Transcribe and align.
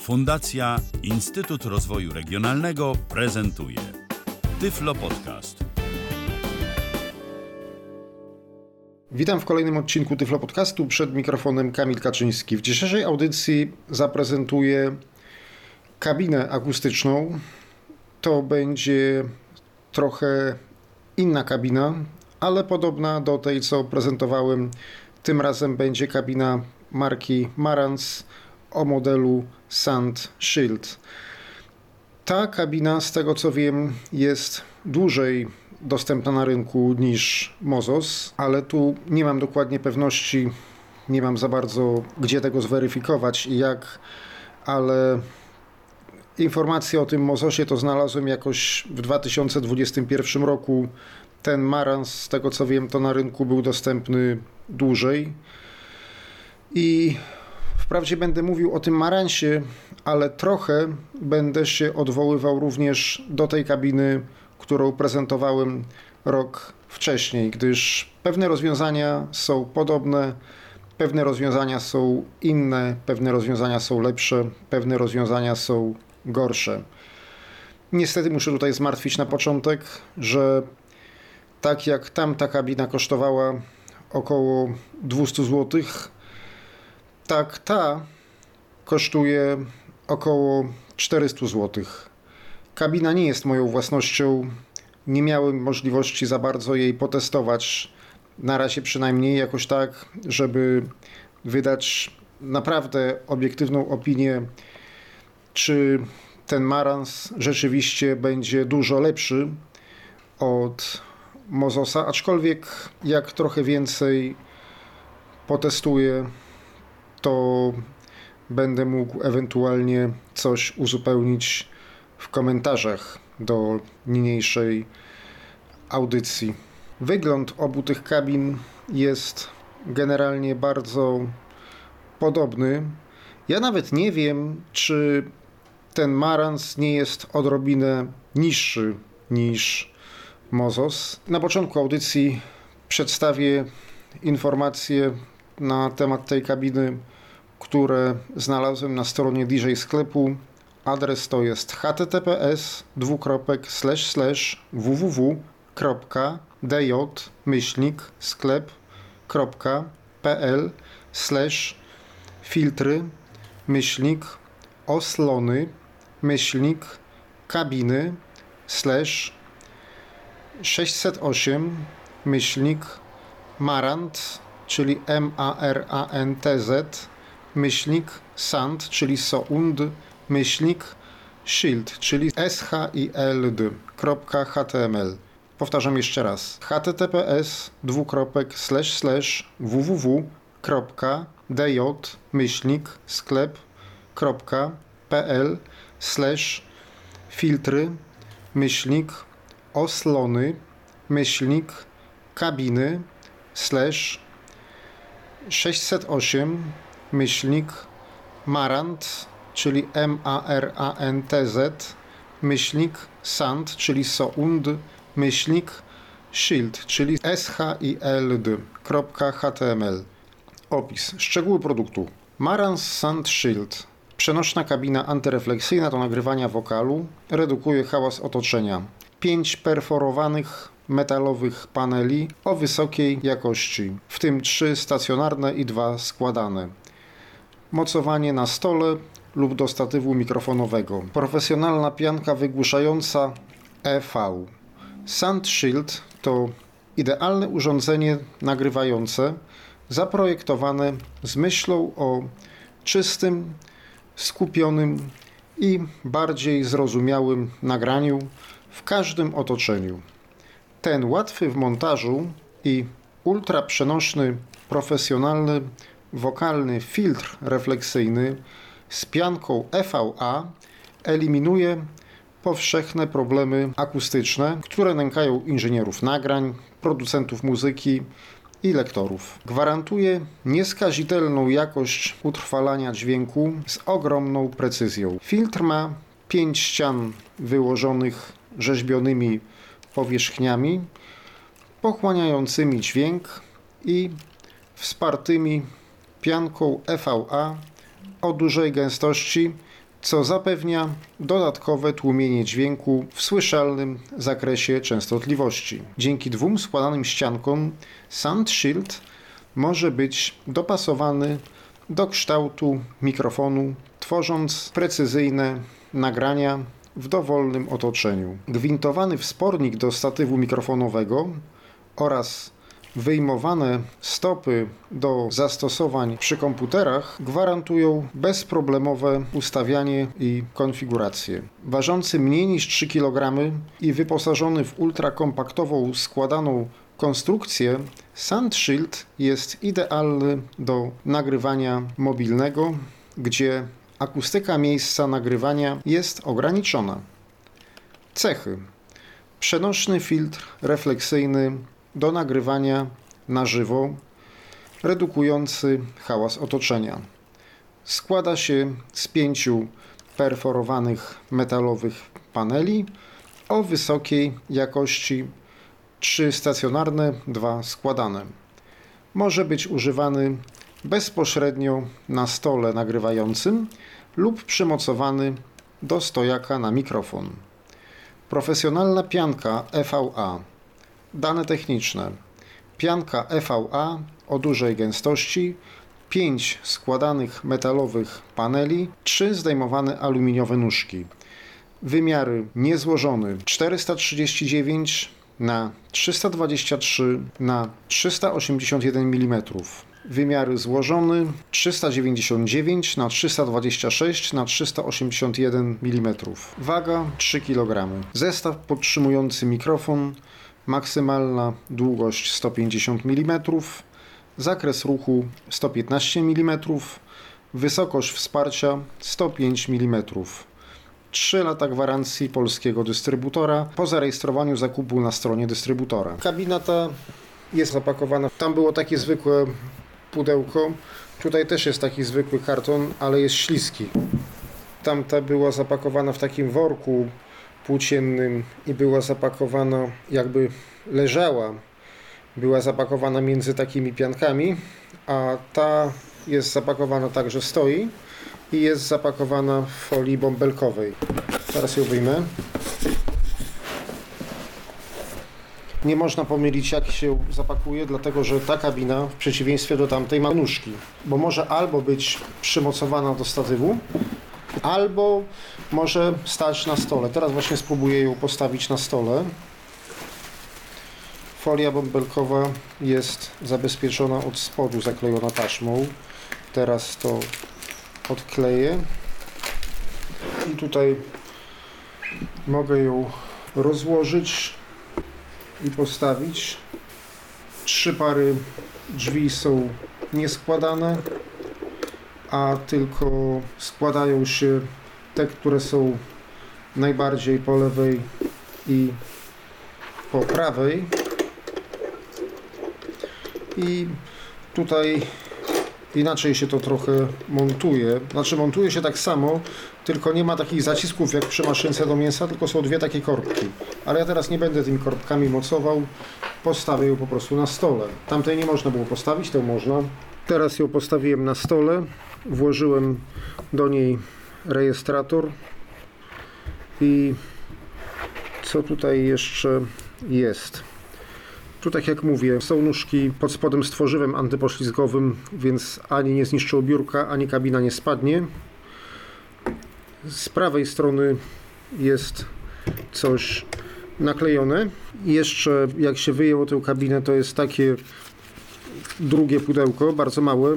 Fundacja 0.00 0.76
Instytut 1.02 1.64
Rozwoju 1.64 2.12
Regionalnego 2.12 2.92
prezentuje 3.08 3.76
Tyflo 4.60 4.94
Podcast. 4.94 5.64
Witam 9.12 9.40
w 9.40 9.44
kolejnym 9.44 9.76
odcinku 9.76 10.16
Tyflo 10.16 10.38
Podcastu. 10.38 10.86
Przed 10.86 11.14
mikrofonem 11.14 11.72
Kamil 11.72 12.00
Kaczyński. 12.00 12.56
W 12.56 12.60
dzisiejszej 12.60 13.04
audycji 13.04 13.72
zaprezentuję 13.90 14.96
kabinę 15.98 16.48
akustyczną. 16.50 17.38
To 18.20 18.42
będzie 18.42 19.24
trochę 19.92 20.54
inna 21.16 21.44
kabina, 21.44 21.94
ale 22.40 22.64
podobna 22.64 23.20
do 23.20 23.38
tej, 23.38 23.60
co 23.60 23.84
prezentowałem. 23.84 24.70
Tym 25.22 25.40
razem 25.40 25.76
będzie 25.76 26.06
kabina 26.06 26.60
marki 26.90 27.48
Marantz 27.56 28.24
o 28.70 28.84
modelu 28.84 29.44
Sand 29.68 30.28
Shield. 30.40 30.98
Ta 32.24 32.46
kabina, 32.46 33.00
z 33.00 33.12
tego 33.12 33.34
co 33.34 33.52
wiem, 33.52 33.92
jest 34.12 34.62
dłużej 34.84 35.48
dostępna 35.80 36.32
na 36.32 36.44
rynku 36.44 36.94
niż 36.98 37.54
Mozos, 37.62 38.34
ale 38.36 38.62
tu 38.62 38.94
nie 39.06 39.24
mam 39.24 39.38
dokładnie 39.38 39.80
pewności, 39.80 40.50
nie 41.08 41.22
mam 41.22 41.36
za 41.36 41.48
bardzo 41.48 42.02
gdzie 42.18 42.40
tego 42.40 42.62
zweryfikować 42.62 43.46
i 43.46 43.58
jak, 43.58 43.98
ale 44.66 45.20
informacje 46.38 47.00
o 47.00 47.06
tym 47.06 47.24
Mozosie 47.24 47.66
to 47.66 47.76
znalazłem 47.76 48.28
jakoś 48.28 48.88
w 48.90 49.00
2021 49.00 50.42
roku. 50.42 50.88
Ten 51.42 51.60
Marans, 51.60 52.14
z 52.14 52.28
tego 52.28 52.50
co 52.50 52.66
wiem, 52.66 52.88
to 52.88 53.00
na 53.00 53.12
rynku 53.12 53.46
był 53.46 53.62
dostępny 53.62 54.38
dłużej. 54.68 55.32
I 56.74 57.16
wprawdzie 57.80 58.16
będę 58.16 58.42
mówił 58.42 58.74
o 58.74 58.80
tym 58.80 58.94
Maransie, 58.94 59.62
ale 60.04 60.30
trochę 60.30 60.86
będę 61.22 61.66
się 61.66 61.94
odwoływał 61.94 62.60
również 62.60 63.22
do 63.28 63.46
tej 63.48 63.64
kabiny, 63.64 64.20
którą 64.58 64.92
prezentowałem 64.92 65.84
rok 66.24 66.72
wcześniej, 66.88 67.50
gdyż 67.50 68.10
pewne 68.22 68.48
rozwiązania 68.48 69.26
są 69.32 69.64
podobne, 69.64 70.32
pewne 70.98 71.24
rozwiązania 71.24 71.80
są 71.80 72.24
inne, 72.42 72.96
pewne 73.06 73.32
rozwiązania 73.32 73.80
są 73.80 74.00
lepsze, 74.00 74.44
pewne 74.70 74.98
rozwiązania 74.98 75.54
są 75.54 75.94
gorsze. 76.26 76.82
Niestety 77.92 78.30
muszę 78.30 78.50
tutaj 78.50 78.72
zmartwić 78.72 79.18
na 79.18 79.26
początek, 79.26 79.80
że 80.18 80.62
tak 81.60 81.86
jak 81.86 82.10
tamta 82.10 82.48
kabina 82.48 82.86
kosztowała 82.86 83.54
około 84.12 84.68
200 85.02 85.44
zł, 85.44 85.82
tak 87.30 87.58
ta 87.58 88.06
kosztuje 88.84 89.56
około 90.08 90.64
400 90.96 91.46
zł. 91.46 91.84
Kabina 92.74 93.12
nie 93.12 93.26
jest 93.26 93.44
moją 93.44 93.68
własnością. 93.68 94.50
Nie 95.06 95.22
miałem 95.22 95.62
możliwości 95.62 96.26
za 96.26 96.38
bardzo 96.38 96.74
jej 96.74 96.94
potestować. 96.94 97.92
Na 98.38 98.58
razie 98.58 98.82
przynajmniej 98.82 99.38
jakoś 99.38 99.66
tak, 99.66 100.06
żeby 100.28 100.82
wydać 101.44 102.16
naprawdę 102.40 103.18
obiektywną 103.26 103.88
opinię, 103.88 104.42
czy 105.54 105.98
ten 106.46 106.62
Marans 106.62 107.28
rzeczywiście 107.36 108.16
będzie 108.16 108.64
dużo 108.64 109.00
lepszy 109.00 109.48
od 110.38 111.02
Mozosa, 111.48 112.06
aczkolwiek 112.06 112.66
jak 113.04 113.32
trochę 113.32 113.62
więcej 113.62 114.36
potestuję, 115.46 116.26
to 117.20 117.72
będę 118.50 118.84
mógł 118.84 119.22
ewentualnie 119.22 120.10
coś 120.34 120.78
uzupełnić 120.78 121.68
w 122.18 122.28
komentarzach 122.28 123.18
do 123.40 123.80
niniejszej 124.06 124.86
audycji. 125.88 126.54
Wygląd 127.00 127.54
obu 127.58 127.82
tych 127.82 128.02
kabin 128.02 128.58
jest 128.92 129.48
generalnie 129.86 130.54
bardzo 130.54 131.20
podobny. 132.18 132.82
Ja 133.48 133.60
nawet 133.60 133.92
nie 133.92 134.12
wiem, 134.12 134.62
czy 134.72 135.24
ten 135.94 136.10
Marans 136.10 136.78
nie 136.78 136.94
jest 136.94 137.26
odrobinę 137.32 138.06
niższy 138.34 138.94
niż 139.30 139.92
Mozos. 140.50 141.20
Na 141.28 141.40
początku 141.40 141.78
audycji 141.78 142.40
przedstawię 142.88 143.64
informacje 144.22 145.12
na 145.60 145.90
temat 145.90 146.26
tej 146.26 146.42
kabiny, 146.42 146.96
które 147.58 148.14
znalazłem 148.36 148.94
na 148.94 149.04
stronie 149.04 149.46
DJ 149.46 149.74
sklepu. 149.74 150.36
Adres 150.84 151.28
to 151.28 151.42
jest 151.42 151.72
https 151.72 152.84
www.dj 154.72 156.92
sklep.pl 158.18 158.70
filtry 162.42 163.04
myślnik 163.68 164.24
oslony 164.86 165.68
myślnik 166.22 166.86
kabiny 167.48 168.14
slash 168.66 169.32
608 170.62 171.84
myślnik 172.24 172.86
marant 173.58 174.40
czyli 174.70 175.00
M-A-R-A-N-T-Z 175.06 177.08
myślnik 177.54 178.06
sand 178.36 178.88
czyli 178.88 179.16
sound 179.16 179.80
myślnik 180.28 180.84
shield 181.44 181.98
czyli 181.98 182.30
s-h-i-l-d.html 182.36 183.70
Powtarzam 185.58 185.96
jeszcze 185.96 186.22
raz. 186.22 186.58
https 186.62 187.70
dwukropek 187.84 188.58
slash 188.58 188.92
slash 188.92 189.48
www.dj 189.60 191.80
myślnik 192.32 192.88
sklep.pl 193.06 193.58
slash 195.98 196.62
filtry 197.28 197.90
myślnik 198.54 199.12
oslony 199.74 200.54
myślnik 201.08 201.72
kabiny 202.34 203.00
slash 203.54 204.29
608 205.48 206.72
myślnik 207.12 207.72
marant 208.46 209.26
czyli 209.54 209.88
M-A-R-A-N-T-Z 209.92 211.94
myślnik 212.42 212.98
sand 213.22 213.76
czyli 213.76 214.04
sound 214.04 214.68
myślnik 215.16 215.70
shield 216.32 216.86
czyli 216.86 217.18
s-h-i-l-d.html 217.22 218.50
Opis. 220.70 221.14
Szczegóły 221.18 221.60
produktu. 221.60 222.06
Marantz 222.38 222.82
Sand 222.82 223.28
Shield. 223.28 223.86
Przenośna 224.16 224.64
kabina 224.64 225.06
antyrefleksyjna 225.06 225.90
do 225.90 225.98
nagrywania 225.98 226.48
wokalu. 226.48 227.06
Redukuje 227.30 227.84
hałas 227.84 228.20
otoczenia. 228.20 228.82
5 229.20 229.56
perforowanych 229.56 230.69
metalowych 230.90 231.66
paneli 231.66 232.28
o 232.44 232.56
wysokiej 232.56 233.20
jakości, 233.22 233.96
w 234.08 234.18
tym 234.18 234.40
3 234.40 234.76
stacjonarne 234.76 235.54
i 235.54 235.64
2 235.64 235.98
składane. 235.98 236.68
Mocowanie 237.72 238.32
na 238.32 238.46
stole 238.46 238.96
lub 239.34 239.54
do 239.54 239.68
statywu 239.68 240.14
mikrofonowego. 240.14 241.02
Profesjonalna 241.12 241.90
pianka 241.90 242.34
wygłuszająca 242.34 243.32
EV. 243.82 244.14
Sound 245.06 245.48
Shield 245.48 246.02
to 246.22 246.48
idealne 246.96 247.48
urządzenie 247.48 248.18
nagrywające 248.42 249.34
zaprojektowane 249.88 250.92
z 251.22 251.36
myślą 251.36 251.92
o 251.96 252.22
czystym, 252.84 253.54
skupionym 254.16 255.10
i 255.58 255.80
bardziej 256.04 256.64
zrozumiałym 256.64 257.50
nagraniu 257.62 258.18
w 258.70 258.82
każdym 258.84 259.34
otoczeniu. 259.34 260.00
Ten 260.82 261.04
łatwy 261.04 261.48
w 261.48 261.56
montażu 261.56 262.26
i 262.64 262.84
ultra 263.24 263.62
przenośny, 263.62 264.36
profesjonalny, 264.68 265.60
wokalny 266.12 266.80
filtr 266.80 267.36
refleksyjny 267.42 268.36
z 268.88 269.04
pianką 269.04 269.64
EVA 269.70 270.46
eliminuje 271.04 271.84
powszechne 272.42 273.06
problemy 273.06 273.70
akustyczne, 273.76 274.58
które 274.62 274.94
nękają 274.94 275.42
inżynierów 275.46 276.02
nagrań, 276.02 276.54
producentów 276.80 277.42
muzyki 277.42 278.02
i 278.62 278.72
lektorów. 278.72 279.38
Gwarantuje 279.46 280.20
nieskazitelną 280.44 281.48
jakość 281.48 282.16
utrwalania 282.22 282.92
dźwięku 282.92 283.52
z 283.66 283.78
ogromną 283.86 284.48
precyzją. 284.48 285.18
Filtr 285.22 285.62
ma 285.62 285.90
pięć 286.28 286.58
ścian 286.58 287.12
wyłożonych 287.38 288.32
rzeźbionymi 288.58 289.40
powierzchniami, 289.94 290.80
pochłaniającymi 291.82 292.80
dźwięk 292.80 293.40
i 293.84 294.10
wspartymi 294.74 295.62
pianką 296.20 296.80
EVA 296.86 297.56
o 298.22 298.32
dużej 298.32 298.72
gęstości 298.72 299.52
co 300.02 300.24
zapewnia 300.24 300.88
dodatkowe 301.20 301.92
tłumienie 301.92 302.44
dźwięku 302.44 303.06
w 303.12 303.22
słyszalnym 303.22 303.98
zakresie 304.16 304.80
częstotliwości. 304.80 305.82
Dzięki 305.98 306.30
dwóm 306.30 306.58
składanym 306.58 307.04
ściankom 307.04 307.72
Sound 308.08 308.50
Shield 308.50 309.00
może 309.56 309.90
być 309.90 310.34
dopasowany 310.46 311.38
do 311.90 312.06
kształtu 312.06 312.80
mikrofonu, 313.02 313.74
tworząc 314.00 314.70
precyzyjne 314.74 315.60
nagrania 315.94 316.58
w 316.96 317.08
dowolnym 317.08 317.68
otoczeniu. 317.68 318.38
Gwintowany 318.48 319.18
wspornik 319.18 319.76
do 319.76 319.92
statywu 319.92 320.36
mikrofonowego 320.36 321.28
oraz 321.96 322.50
wyjmowane 322.96 323.80
stopy 324.00 324.66
do 324.90 325.28
zastosowań 325.30 326.18
przy 326.18 326.36
komputerach 326.36 327.16
gwarantują 327.20 328.08
bezproblemowe 328.14 329.24
ustawianie 329.32 330.06
i 330.20 330.42
konfigurację. 330.54 331.42
Ważący 331.64 332.18
mniej 332.18 332.46
niż 332.46 332.68
3 332.68 332.88
kg 332.88 333.36
i 333.80 333.92
wyposażony 333.92 334.64
w 334.64 334.80
ultrakompaktową 334.80 335.94
składaną 335.94 336.68
konstrukcję, 336.96 337.78
SandShield 338.14 339.06
jest 339.18 339.64
idealny 339.64 340.38
do 340.58 340.90
nagrywania 341.04 341.82
mobilnego, 341.98 342.72
gdzie 343.18 343.66
akustyka 344.00 344.58
miejsca 344.58 345.06
nagrywania 345.06 345.78
jest 345.86 346.20
ograniczona. 346.24 347.00
Cechy: 348.14 348.58
przenośny 349.40 350.00
filtr 350.00 350.48
refleksyjny 350.62 351.52
do 351.94 352.12
nagrywania 352.12 352.86
na 353.28 353.46
żywo, 353.46 353.94
redukujący 354.82 355.80
hałas 356.04 356.38
otoczenia. 356.38 357.00
Składa 357.84 358.36
się 358.36 358.74
z 358.92 359.08
pięciu 359.08 359.66
perforowanych 360.16 361.20
metalowych 361.30 361.94
paneli 362.32 362.86
o 363.48 363.62
wysokiej 363.62 364.34
jakości, 364.50 365.24
trzy 366.00 366.32
stacjonarne, 366.32 367.12
dwa 367.26 367.62
składane. 367.62 368.26
Może 369.14 369.44
być 369.44 369.66
używany 369.66 370.36
bezpośrednio 370.84 371.82
na 372.08 372.26
stole 372.26 372.72
nagrywającym 372.72 373.66
lub 374.16 374.44
przymocowany 374.44 375.34
do 375.82 376.00
stojaka 376.00 376.58
na 376.58 376.70
mikrofon. 376.70 377.30
Profesjonalna 378.28 379.02
pianka 379.02 379.64
EVA. 379.72 380.40
Dane 381.14 381.44
techniczne. 381.44 382.10
Pianka 382.78 383.26
EVA 383.28 383.98
o 384.28 384.38
dużej 384.38 384.76
gęstości, 384.76 385.56
5 386.08 386.58
składanych 386.62 387.44
metalowych 387.44 388.22
paneli, 388.36 388.88
3 389.04 389.34
zdejmowane 389.34 389.98
aluminiowe 389.98 390.56
nóżki. 390.56 391.04
Wymiary 391.82 392.46
niezłożony 392.56 393.38
439 393.44 395.10
na 395.40 395.70
323 395.92 397.20
na 397.40 397.68
381 397.88 399.14
mm 399.14 399.42
wymiary 400.04 400.58
złożony 400.58 401.26
399 401.50 402.96
na 402.96 403.08
326 403.08 404.32
na 404.32 404.44
381 404.44 405.78
mm. 405.82 406.14
Waga 406.58 407.04
3 407.18 407.40
kg. 407.40 407.88
Zestaw 408.12 408.56
podtrzymujący 408.56 409.46
mikrofon, 409.46 410.14
maksymalna 410.66 411.52
długość 411.70 412.32
150 412.32 413.02
mm, 413.06 413.40
zakres 414.36 414.84
ruchu 414.84 415.24
115 415.50 416.20
mm, 416.20 416.58
wysokość 417.54 418.10
wsparcia 418.12 418.78
105 418.98 419.68
mm. 419.68 420.02
3 421.10 421.44
lata 421.44 421.68
gwarancji 421.68 422.28
polskiego 422.28 422.84
dystrybutora 422.84 423.66
po 423.76 423.86
zarejestrowaniu 423.86 424.56
zakupu 424.56 425.00
na 425.00 425.12
stronie 425.12 425.46
dystrybutora. 425.46 426.16
Kabina 426.22 426.60
ta 426.60 426.88
jest 427.52 427.72
zapakowana. 427.72 428.30
Tam 428.38 428.54
było 428.54 428.72
takie 428.72 428.98
zwykłe 428.98 429.46
pudełko. 430.10 430.72
Tutaj 431.22 431.46
też 431.46 431.66
jest 431.66 431.80
taki 431.80 432.02
zwykły 432.02 432.38
karton, 432.38 432.94
ale 433.00 433.20
jest 433.20 433.34
śliski. 433.34 433.88
Tamta 434.82 435.20
była 435.20 435.50
zapakowana 435.50 436.12
w 436.12 436.18
takim 436.18 436.50
worku 436.50 437.06
płóciennym 437.66 438.44
i 438.66 438.74
była 438.74 439.00
zapakowana, 439.00 439.86
jakby 440.10 440.48
leżała, 440.92 441.54
była 442.36 442.60
zapakowana 442.60 443.20
między 443.20 443.54
takimi 443.54 443.92
piankami, 443.92 444.56
a 445.06 445.36
ta 445.52 445.92
jest 446.26 446.52
zapakowana 446.52 447.08
tak, 447.08 447.30
że 447.30 447.42
stoi 447.42 447.88
i 448.52 448.60
jest 448.60 448.82
zapakowana 448.82 449.62
w 449.62 449.70
folii 449.70 450.18
bąbelkowej. 450.18 450.92
Teraz 451.52 451.76
ją 451.76 451.84
wyjmę. 451.84 452.22
Nie 455.84 455.96
można 455.96 456.24
pomylić 456.24 456.72
jak 456.72 456.90
się 456.90 457.18
zapakuje, 457.30 457.86
dlatego 457.86 458.24
że 458.24 458.40
ta 458.40 458.58
kabina 458.58 459.06
w 459.06 459.14
przeciwieństwie 459.14 459.76
do 459.76 459.88
tamtej 459.88 460.20
ma 460.20 460.34
nóżki, 460.34 460.72
bo 461.04 461.16
może 461.16 461.48
albo 461.48 461.82
być 461.82 462.18
przymocowana 462.42 463.14
do 463.14 463.24
statywu, 463.24 463.78
albo 464.62 465.22
może 465.72 466.14
stać 466.24 466.66
na 466.66 466.76
stole. 466.76 467.08
Teraz 467.08 467.32
właśnie 467.32 467.56
spróbuję 467.56 468.00
ją 468.00 468.14
postawić 468.14 468.68
na 468.68 468.76
stole. 468.76 469.24
Folia 471.40 471.72
bąbelkowa 471.72 472.42
jest 472.80 473.30
zabezpieczona 473.42 474.18
od 474.18 474.38
spodu, 474.38 474.80
zaklejona 474.80 475.30
taśmą. 475.30 475.86
Teraz 476.52 476.96
to 476.96 477.20
odkleję. 478.08 478.78
I 480.52 480.56
tutaj 480.56 480.96
mogę 482.46 482.78
ją 482.78 483.10
rozłożyć 483.56 484.59
i 485.64 485.70
postawić. 485.70 486.56
Trzy 487.64 487.94
pary 487.94 488.34
drzwi 488.88 489.30
są 489.30 489.68
nieskładane, 490.12 490.96
a 492.30 492.56
tylko 492.66 493.40
składają 493.58 494.24
się 494.24 494.60
te, 495.14 495.26
które 495.26 495.60
są 495.60 495.96
najbardziej 496.76 497.38
po 497.38 497.56
lewej 497.56 498.00
i 498.68 498.88
po 500.12 500.20
prawej. 500.20 500.84
I 503.56 503.88
tutaj 504.54 505.02
inaczej 505.94 506.34
się 506.34 506.46
to 506.46 506.60
trochę 506.60 506.92
montuje. 507.28 508.00
Znaczy 508.10 508.36
montuje 508.36 508.70
się 508.70 508.82
tak 508.82 508.98
samo, 508.98 509.40
tylko 509.84 510.12
nie 510.12 510.24
ma 510.24 510.36
takich 510.36 510.62
zacisków 510.62 511.14
jak 511.14 511.26
przy 511.26 511.42
maszynce 511.42 511.86
do 511.86 511.96
mięsa, 511.96 512.28
tylko 512.28 512.48
są 512.48 512.62
dwie 512.62 512.78
takie 512.78 513.00
korbki. 513.00 513.46
Ale 513.90 513.98
ja 513.98 514.06
teraz 514.06 514.30
nie 514.30 514.38
będę 514.38 514.64
tymi 514.64 514.78
korbkami 514.78 515.28
mocował, 515.28 515.82
postawię 516.44 516.86
ją 516.86 516.96
po 516.96 517.06
prostu 517.06 517.36
na 517.36 517.46
stole. 517.46 517.86
Tamtej 518.08 518.36
nie 518.36 518.46
można 518.46 518.70
było 518.70 518.84
postawić, 518.84 519.30
to 519.30 519.42
można. 519.42 519.82
Teraz 520.26 520.58
ją 520.58 520.68
postawiłem 520.68 521.24
na 521.24 521.34
stole, 521.34 521.84
włożyłem 522.26 523.00
do 523.52 523.68
niej 523.68 523.98
rejestrator 524.44 525.28
i 526.80 527.14
co 528.42 528.62
tutaj 528.62 529.04
jeszcze 529.04 529.60
jest. 530.08 530.62
Tu 531.60 531.70
tak 531.70 531.88
jak 531.88 532.02
mówię, 532.02 532.40
są 532.40 532.62
nóżki 532.62 533.10
pod 533.20 533.32
spodem 533.32 533.64
z 533.64 533.70
tworzywem 533.70 534.14
antypoślizgowym, 534.14 535.16
więc 535.32 535.80
ani 535.88 536.14
nie 536.14 536.26
zniszczą 536.26 536.62
biurka, 536.62 537.08
ani 537.08 537.28
kabina 537.28 537.60
nie 537.60 537.70
spadnie. 537.70 538.26
Z 540.08 540.28
prawej 540.28 540.66
strony 540.66 541.16
jest 541.78 542.24
coś 542.92 543.44
naklejone. 544.00 544.68
Jeszcze 545.04 545.68
jak 545.78 545.98
się 545.98 546.12
wyjęło 546.12 546.46
tę 546.46 546.60
kabinę, 546.64 547.02
to 547.02 547.12
jest 547.12 547.36
takie 547.36 547.76
drugie 549.00 549.40
pudełko, 549.40 549.92
bardzo 549.92 550.20
małe. 550.20 550.56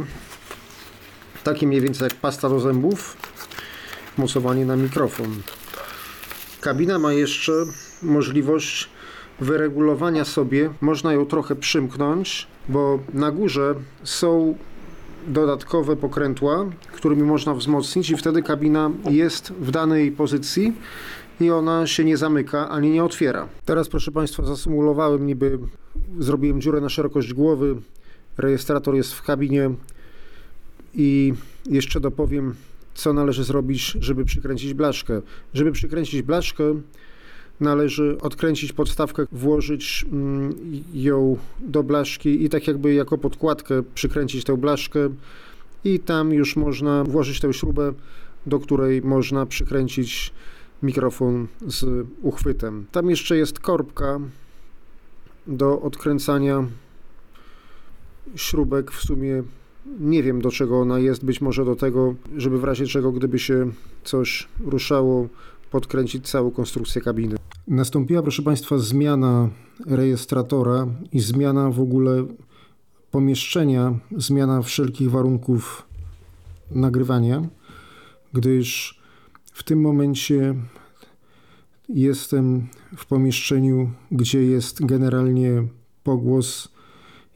Takie 1.44 1.68
mniej 1.68 1.82
więcej 1.82 2.06
jak 2.06 2.16
pasta 2.16 2.50
do 2.50 2.60
zębów. 2.60 3.18
Mocowanie 4.18 4.66
na 4.66 4.76
mikrofon. 4.76 5.42
Kabina 6.62 7.00
ma 7.00 7.14
jeszcze 7.14 7.52
możliwość 8.02 8.90
wyregulowania 9.40 10.26
sobie. 10.26 10.70
Można 10.82 11.14
ją 11.14 11.26
trochę 11.26 11.56
przymknąć, 11.56 12.48
bo 12.70 13.00
na 13.14 13.32
górze 13.32 13.76
są 14.04 14.56
dodatkowe 15.28 15.96
pokrętła, 15.96 16.66
którymi 16.94 17.24
można 17.24 17.54
wzmocnić 17.54 18.10
i 18.10 18.18
wtedy 18.18 18.44
kabina 18.44 18.92
jest 19.10 19.54
w 19.54 19.72
danej 19.72 20.12
pozycji 20.12 20.74
i 21.40 21.52
ona 21.52 21.88
się 21.88 22.04
nie 22.04 22.18
zamyka 22.18 22.70
ani 22.70 22.90
nie 22.90 23.04
otwiera. 23.04 23.48
Teraz 23.66 23.90
proszę 23.90 24.12
Państwa 24.12 24.46
zasymulowałem 24.46 25.28
niby, 25.28 25.60
zrobiłem 26.20 26.62
dziurę 26.62 26.82
na 26.82 26.90
szerokość 26.90 27.34
głowy, 27.34 27.76
rejestrator 28.38 28.96
jest 28.96 29.14
w 29.14 29.24
kabinie 29.24 29.72
i 30.94 31.34
jeszcze 31.70 32.00
dopowiem 32.00 32.56
co 32.94 33.14
należy 33.14 33.44
zrobić, 33.44 33.98
żeby 34.00 34.26
przykręcić 34.26 34.74
blaszkę. 34.74 35.22
Żeby 35.54 35.72
przykręcić 35.72 36.22
blaszkę 36.22 36.82
należy 37.60 38.18
odkręcić 38.22 38.74
podstawkę, 38.74 39.26
włożyć 39.32 40.06
mm, 40.12 40.56
ją 40.94 41.38
do 41.60 41.84
blaszki 41.84 42.44
i 42.44 42.50
tak 42.50 42.68
jakby 42.68 42.94
jako 42.94 43.18
podkładkę 43.18 43.84
przykręcić 43.96 44.44
tę 44.44 44.58
blaszkę 44.58 45.10
i 45.84 46.00
tam 46.00 46.34
już 46.34 46.56
można 46.56 47.04
włożyć 47.04 47.40
tę 47.40 47.54
śrubę 47.54 47.94
do 48.46 48.60
której 48.60 49.02
można 49.02 49.46
przykręcić 49.46 50.34
mikrofon 50.84 51.48
z 51.68 52.08
uchwytem. 52.22 52.86
Tam 52.92 53.10
jeszcze 53.10 53.38
jest 53.38 53.60
korbka 53.60 54.20
do 55.48 55.82
odkręcania 55.82 56.68
śrubek. 58.36 58.92
W 58.92 59.04
sumie 59.04 59.44
nie 60.00 60.24
wiem 60.24 60.42
do 60.42 60.52
czego 60.52 60.80
ona 60.80 61.00
jest, 61.00 61.26
być 61.26 61.42
może 61.42 61.66
do 61.66 61.76
tego, 61.76 62.16
żeby 62.38 62.60
w 62.60 62.64
razie 62.64 62.88
czego, 62.88 63.12
gdyby 63.12 63.40
się 63.40 63.72
coś 64.04 64.48
ruszało, 64.66 65.28
podkręcić 65.72 66.30
całą 66.30 66.52
konstrukcję 66.52 67.02
kabiny. 67.02 67.36
Nastąpiła, 67.68 68.22
proszę 68.22 68.42
Państwa, 68.42 68.78
zmiana 68.78 69.50
rejestratora 69.86 70.88
i 71.12 71.20
zmiana 71.20 71.70
w 71.70 71.80
ogóle 71.80 72.26
pomieszczenia, 73.12 74.00
zmiana 74.18 74.62
wszelkich 74.62 75.12
warunków 75.12 75.88
nagrywania, 76.72 77.42
gdyż 78.34 79.00
w 79.54 79.64
tym 79.64 79.82
momencie 79.82 80.56
jestem 81.90 82.68
w 82.98 83.06
pomieszczeniu, 83.06 83.92
gdzie 84.12 84.44
jest 84.44 84.86
generalnie 84.86 85.68
pogłos. 86.04 86.70